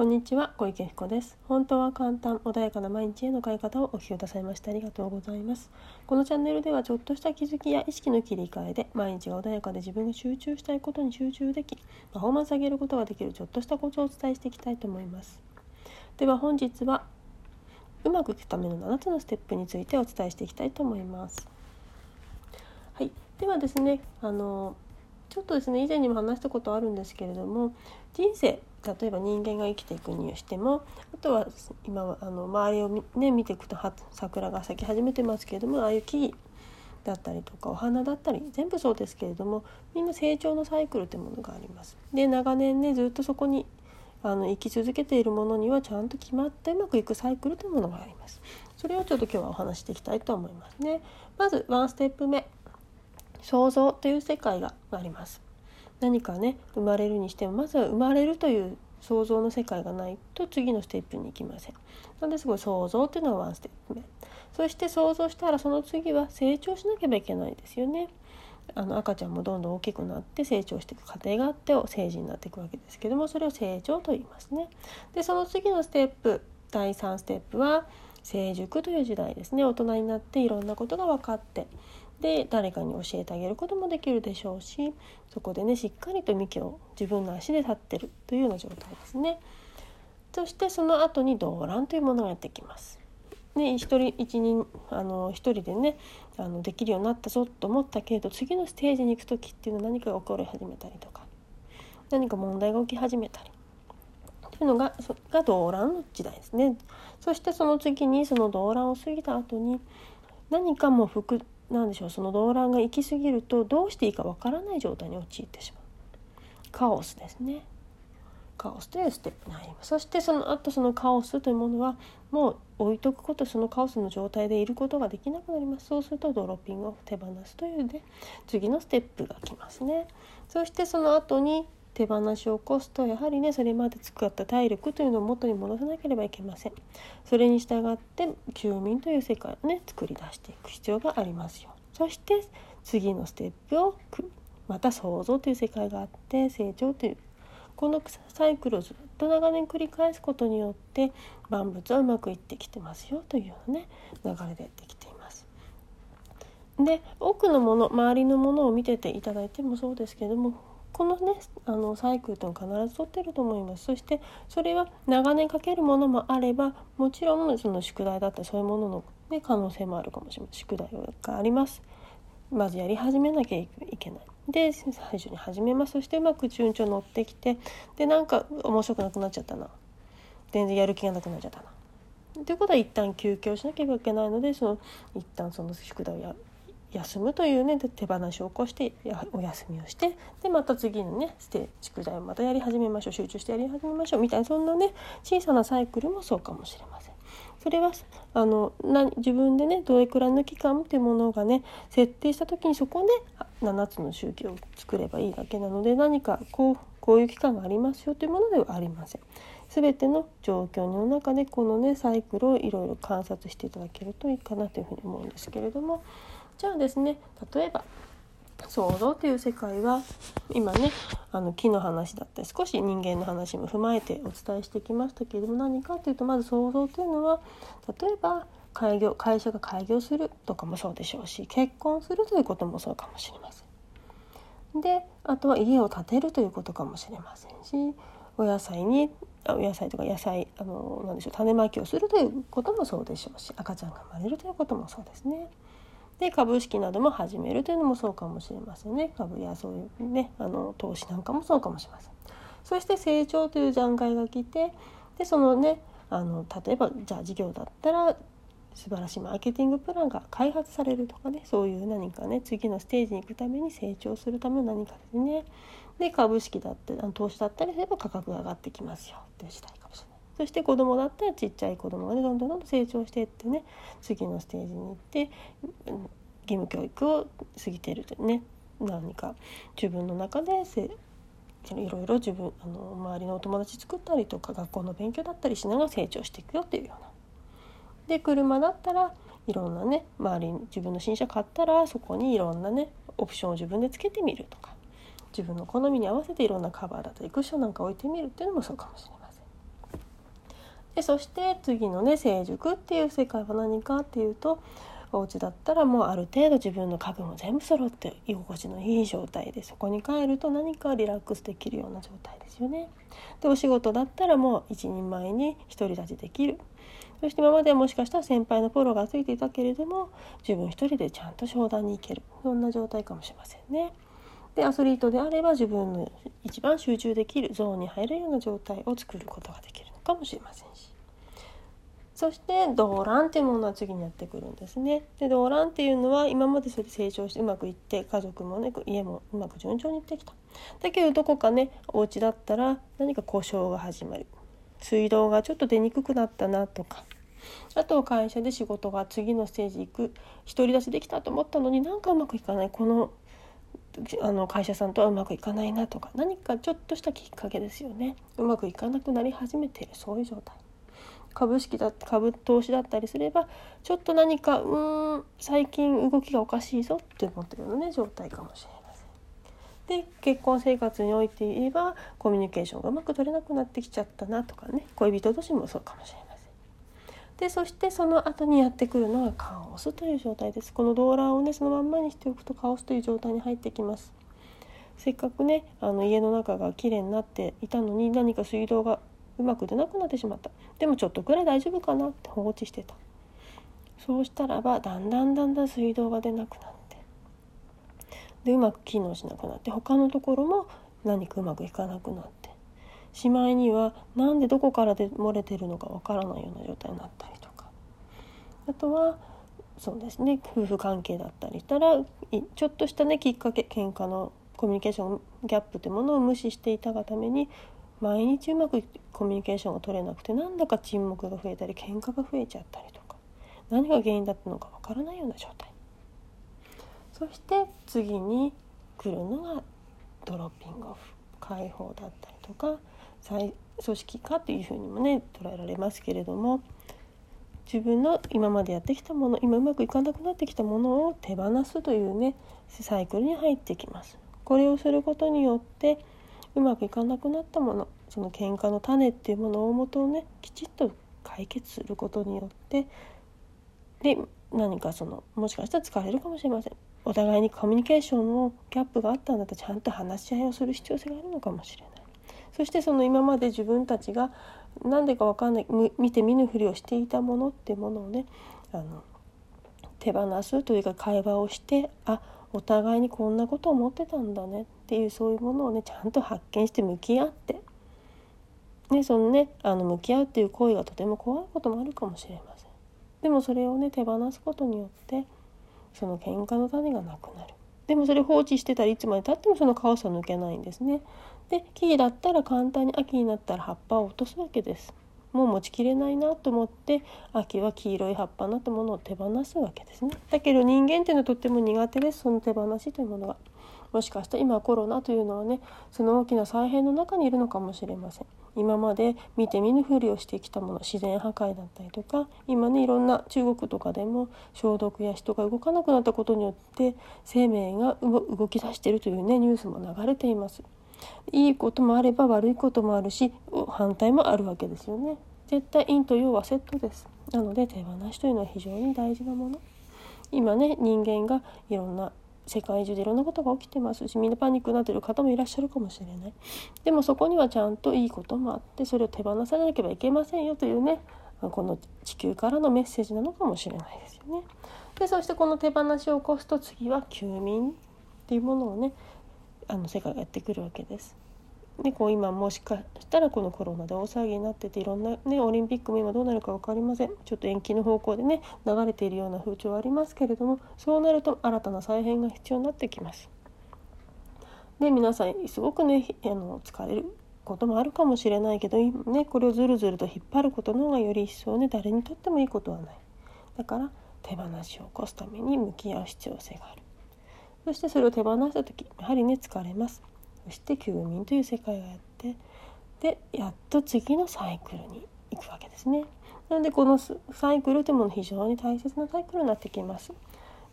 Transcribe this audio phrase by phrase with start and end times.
[0.00, 1.36] こんにちは小池彦です。
[1.46, 5.70] 本当は簡単穏やかな毎日への変え方をお聞きくださいましてありがとうございます。
[6.06, 11.76] このチャンネルではちょっとした気づきや意識の切り替えで毎日が穏やかで自分が集中したいことに集中でき
[12.14, 15.38] パフォーマンス上げることができるちょっとしたコツをお伝えしていきたいと思います。
[16.16, 17.02] では本日は
[18.04, 21.46] うまくいくための7つのステップについてお伝えしていきたいと思います。
[22.94, 23.10] はい。
[23.38, 24.76] ではですねあの
[25.28, 27.74] ちょっとですね以前にも話したことあるんですけれども
[28.14, 30.82] 人生例えば人間が生きていくにしても
[31.14, 31.46] あとは
[31.86, 33.76] 今はあの周りをね見ていくと
[34.12, 36.34] 桜が咲き始めてますけれどもああいう木々
[37.04, 39.64] だったりとかお花だったり全部そうですけれども
[39.94, 41.96] みんな成長のサイクルというものがあります。
[42.12, 43.66] で長年ねずっとそこに
[44.22, 48.40] あの生き続けているものにはちゃんと決まってうまくいくサイクルというものがあります。
[48.76, 51.00] それをちょっと今日はお話していきたいと思いますね。
[51.38, 52.46] まずワンステップ目
[53.42, 55.49] 想像という世界があります。
[56.00, 61.74] 何かね生まれるにしてもまずは生まれるという想像の世界がないと次のステップに行きません。
[62.20, 64.04] なのですごい想像っていうのはワンステップ目。
[64.52, 68.08] そして想像したらその次は成長しなければいけないですよね。
[68.74, 74.68] あの赤ちゃんもどんどん大きくなって成長していく過程があって成人になっていくわけですけどもそれを成長と言いますね。
[75.14, 77.86] でその次のステップ第3ステップは
[78.22, 81.66] 成熟という時代ですね大人になっていろんなことが分かって
[82.20, 84.92] で誰かに教えてあげることもできるでしょうし
[85.30, 89.38] そこでねしっかりと幹を自分の足で立ってるというような状態ですね。
[90.32, 93.00] そしてその後に動乱というものがやってきます。
[93.56, 95.98] ね、一人一人あの一人でね
[96.36, 101.22] あのできるようになったぞと思ったけれど次のステージに行く時っていうのは何かが起こり始めたりとか
[102.10, 103.50] 何か問題が起き始めたり
[104.56, 106.76] というのがそが動乱の時代ですね。
[107.20, 109.80] そしてその次にその動乱を過ぎた後に
[110.50, 111.40] 何かも複
[111.70, 115.82] 何でしょうその動乱が行き過ぎるとどうしていいかわからない状態に陥ってしまう。
[116.72, 117.64] カオスですね。
[118.58, 119.88] カオスというステップに入ります。
[119.88, 121.96] そしてその後そのカオスというものは
[122.30, 125.86] もう置いとくことそのカオスの状態でいることができなくなります。
[125.86, 128.02] そうするとドロッピングを手放すというで
[128.46, 130.08] 次のステップが来ますね。
[130.48, 136.72] そしてその後に手放しを起こすとやはりねそれまで使った体力というのを元に戻さなければいけません
[137.24, 142.44] それに従って休眠という世界をね作り出していく必要がありますよそして
[142.84, 143.94] 次のステップを
[144.68, 147.16] また創造という世界があって成長という
[147.76, 151.12] このサイクルをずっと長年繰り返すことによって
[151.48, 153.88] 万物はうまくいってきてますよというようなね
[154.24, 155.46] 流れでできています。
[156.78, 160.54] で多くのもの周りのものを見てていただいてもそうですけども
[161.00, 163.84] このねあのサイクルと必ず取ってると思います。
[163.84, 170.90] そしてそれは長年かけるものもあればもちろんその宿題だったりそういうものの、ね、可能性もあるかもしれない宿題
[171.22, 171.80] があります。
[172.52, 173.68] まずやり始めなきゃい
[173.98, 174.20] けない。
[174.50, 175.92] で最初に始めます。
[175.92, 177.56] そしてうまく順調乗ってきて
[177.96, 179.68] でなんか面白くなくなっちゃったな。
[180.52, 181.62] 全然やる気がなくなっちゃった
[182.34, 182.44] な。
[182.44, 184.78] ということは一旦休憩をしなければいけないのでその
[185.14, 186.34] 一旦その宿題をや
[186.92, 188.92] 休むというね手放しを起こして
[189.32, 194.92] お休みをしてでまた次のねステ宿題をまたやり始めましょう集中してやり始めましょうみたいなそんなね
[195.22, 197.14] 小さなサイクルもそうかもしれません。
[197.62, 197.92] それは
[198.32, 209.20] あのな自分でねどれくらいの期間っていうものがね設定した時にそこで7つの周期を作ればいいだけなので何かこうこういう期間がありますよというものではありません。
[209.68, 216.02] 全ての状況の中でこのねサイクルをいろいろ観察していただけるといいかなというふうに思うんですけれども。
[216.60, 217.18] じゃあですね
[217.54, 217.82] 例えば
[218.68, 220.02] 想像という世界は
[220.50, 220.92] 今ね
[221.32, 227.40] あの木の話だったり少し人間の話も踏まえてお伝えしてきましたけれども何かというとまず想像というのは
[227.98, 233.64] 例えば開業会社が開業するとかもそうでしょうし結婚するということもそうかもしれませ
[234.78, 234.82] ん。
[234.82, 237.96] であとは家を建てるということかもしれませんし
[238.36, 239.10] お野菜に
[239.48, 245.48] お野菜とか野菜あのなんでしょう種まきをするということもそうでしょうし赤ちゃんが生まれるということもそうですね。
[246.20, 249.12] で株式なども始めるというのもそうかもしれませんね。
[249.16, 252.12] 株やそういうねあの投資なんかもそうかもしれません。
[252.62, 254.72] そして成長という段階が来て
[255.18, 255.80] でそのね
[256.10, 258.16] あの例えばじゃあ事業だったら
[258.74, 265.44] 素晴らしいマーケティングプランが開発されるとかねそういう何かね次のステージに行くために成長するための何かですね。
[265.98, 269.16] で株式だったり投資だったりすれば価格が上がってきますよ。
[269.20, 269.79] っていう時代
[270.40, 273.62] そして子供だったらちっちゃい子供がねどんどんどんどん成長していってね
[274.00, 275.30] 次のステージに行って
[275.88, 276.08] 義
[276.46, 277.26] 務教育を
[277.62, 278.42] 過ぎてるとね
[278.80, 279.34] 何か
[279.76, 287.08] 自分の中でいろいろ自分あの周りのお友達作ったりとか学校の勉強だったりしながら成長していくよっていうような。
[288.08, 289.12] で車だったら
[289.46, 292.88] いろんなね周りに自分の新車買ったらそこにいろんなね
[293.18, 294.74] オプションを自分でつけてみるとか
[295.36, 299.19] 自分の好みに合わせていろんなカバーだったりクッションなんか置いてみるっていうのもそうかもしれない。
[301.00, 304.62] でそして次のね成熟っていう世界は何かっていうと
[305.12, 312.90] お家だったらもうある程度自分の家具も全部揃って居心地のいい状態でそこに帰ると何かリラックスできるような状態ですよね。
[313.40, 316.58] でお仕事だったらもう一人前に独り立ちできる。
[317.22, 320.10] そして今まではもしかしたら先輩のフォローがついていたけれども
[320.46, 323.94] 自分一人でちゃんと商談に行けるそんな状態かもしれませんね。
[324.54, 326.12] でアスリートであれば自分の
[326.44, 330.89] 一番集中できるゾーンに入るような状態を作ることができるのかもしれませんし
[332.20, 335.04] そして動乱っていうものは次にやってくるんですね。
[335.18, 340.34] で動乱っていうのは今までそれで成長してうまくいって家族もね家もうまく順調にいってきた。
[340.82, 344.26] だけどどこかねお家だったら何か故障が始まる。
[344.82, 347.06] 水道がちょっと出にくくなったなとか。
[347.74, 350.12] あと会社で仕事が次のステージ行く。
[350.46, 352.70] 独り立ちできたと思ったのになんかうまくいかない。
[352.70, 353.12] この
[354.20, 356.10] あの会社さんとはうまくいかないなとか。
[356.14, 358.14] 何かちょっとしたきっかけですよね。
[358.36, 359.92] うまくいかなくなり始めている。
[359.94, 360.54] そういう状態。
[361.32, 363.48] 株式だ株投資だったりすれば
[363.82, 370.02] ちょっと何かうん最近動きがおかしいぞって思ってるようなね状態かもしれません。
[370.02, 376.40] で結婚生活において言えばコミュニケーションがうまく取れなくなってきちゃったなとかね恋人同士もそうかもしれません。
[377.38, 380.72] でそしてその後にやってくるのがカオスという状態です。
[380.72, 384.12] この動乱をねそのまんまにしておくとカオスという状態に入ってきます。
[384.98, 388.98] せっかくねあの家の中がきれいになっていたのに何か水道が
[389.40, 390.50] うまく出なくなってしまった。
[390.78, 392.08] でもちょっとくらい大丈夫かな。
[392.08, 392.94] って放置してた。
[394.06, 396.96] そうしたらばだんだんだんだん水道が出なくなって。
[398.44, 400.66] でうまく機能しなくなって他のところも
[401.04, 402.50] 何かうまくいかなくなって。
[403.12, 407.66] しまいには何でどこからで漏れてるのかわからないような状態になったりとか。
[408.68, 409.18] あとは
[409.78, 412.04] そうですね夫婦関係だったりしたら
[412.54, 417.48] ちょっとしたねきっかけ喧嘩のコミュニケーションギャップというものを無視していたがために
[418.00, 418.82] 毎日うまく
[419.12, 423.16] コミュニケーションが取れなくてなんだか沈黙が増えたり喧嘩が増えちゃったりとか
[423.70, 425.70] 何が原因だったのかわからないような状態
[427.12, 428.52] そして次に
[428.96, 429.62] 来るのが
[430.24, 431.00] ドロッピングオフ
[431.40, 432.78] 解放だったりとか
[433.20, 433.52] 再
[433.82, 436.62] 組織化というふうにもね捉えられますけれども
[437.72, 442.34] 自分の今までやってきたもの今うまくいかなくなってきたものを手放すというね
[442.68, 444.18] サイクルに入ってきます。
[444.44, 445.98] これをすることによって
[446.54, 450.92] うまくいかなくなったものその喧嘩の種っていうもの大元をねきちっと
[451.22, 452.86] 解決することによって
[454.02, 454.18] で
[454.52, 456.72] 何かそのもしかしたら疲れるかもしれません。
[457.04, 461.90] お互いにコミュニケーションのギャップがあったんだったらちゃんと話し合いをする必要性があるのかもしれない。
[462.56, 464.30] そしてその今まで自分たちが
[464.84, 465.66] 何でか分かんない
[465.98, 468.26] 見て見ぬふりをしていたものっていうものをね
[468.72, 469.02] あの
[469.98, 472.20] 手放すというか会話をしてあ
[472.52, 477.60] お互いにこんなこと思ってたんだねっていうそういうものをねちゃんと発見して向き合って、
[478.90, 482.70] ね、そのねあの向き合うっていう行為がとても怖いこともあるかもしれません。
[483.22, 485.24] でもそれをね手放すことによって
[485.94, 487.54] その喧嘩の種がなくなる。
[487.86, 491.00] でもそれ放置してたらいつまでたってもそのカオスは抜けないんですね。
[491.50, 494.92] で木々だったら簡単に秋になったら葉っぱを落とすわけです。
[495.32, 500.12] もう持ちきれないなと思って秋は黄色い葉っぱなったものを手放すわけですね。
[500.30, 503.36] だけど人間っていうのはとっても苦手ですその手放しというものが。
[503.92, 505.60] もしかしたら今コロナというのはね
[505.90, 520.62] その大きな再編の中にいるのかもしれません今まで見て見ぬふりをしてきたもの自然破壊だったりとか今ねいろんな中国とかでも消毒や人が動かなくなったことによって生命が動き出しているというねニュースも流れています
[521.32, 523.32] いいこともあれば悪いこともあるし
[523.68, 525.16] 反対もあるわけですよね
[525.50, 529.60] 絶対陰と陽はセットですなので手放しというのは非常に大事なもの
[530.30, 532.12] 今ね人間がいろんな
[532.46, 536.32] 世界中でいろんなことが起きてますしみんなパニックになってる方もいらっしゃるかもしれない
[536.84, 541.00] でもそこにはちゃんといいこともあってそれを手放さなければいけませんよというね
[541.40, 544.44] この地球からのメッセージなのかもしれないですよね。
[544.98, 547.72] でそしてこの手放しを起こすと次は休眠っ
[548.26, 548.92] ていうものをね
[549.66, 551.16] あの世界がやってくるわけです。
[551.82, 557.10] でこう今もしかしたらこのコロナで大騒ぎになってていろんなねオリンピックも今どうなるか分かりません。
[557.24, 563.30] ちょっと延期の方向でね流れているような風潮はありますけれどもそうなると新たな再編が必要になってきます。
[564.78, 567.04] で皆さんすごくねあの疲れる
[567.44, 572.94] こともあるかもしれないけどねこれをずるずると引っ張ることの方がより一層ね誰にとってもいいことはない。
[573.56, 573.90] だから
[574.22, 576.82] 手放しを起こすために向き合う必要性がある。
[577.64, 580.02] そしてそれを手放した時やはりね疲れます。
[580.46, 582.36] そして休眠という世界がやって
[583.00, 586.04] でやっと次のサイクルに行くわけですね。
[586.48, 590.12] なのでこのサイクルというもの非常に大切なサイクルになってきます。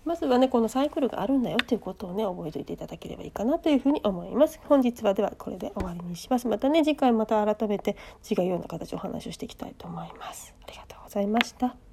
[0.08, 7.98] まずはねこのサイクルがあるんだよということをね覚えておいていただければいいかなというふうに思います本日はではこれで終わりにしますまたね次回また改めて
[8.30, 11.87] 違うような形お話をしていきたいと思いますありがとうございました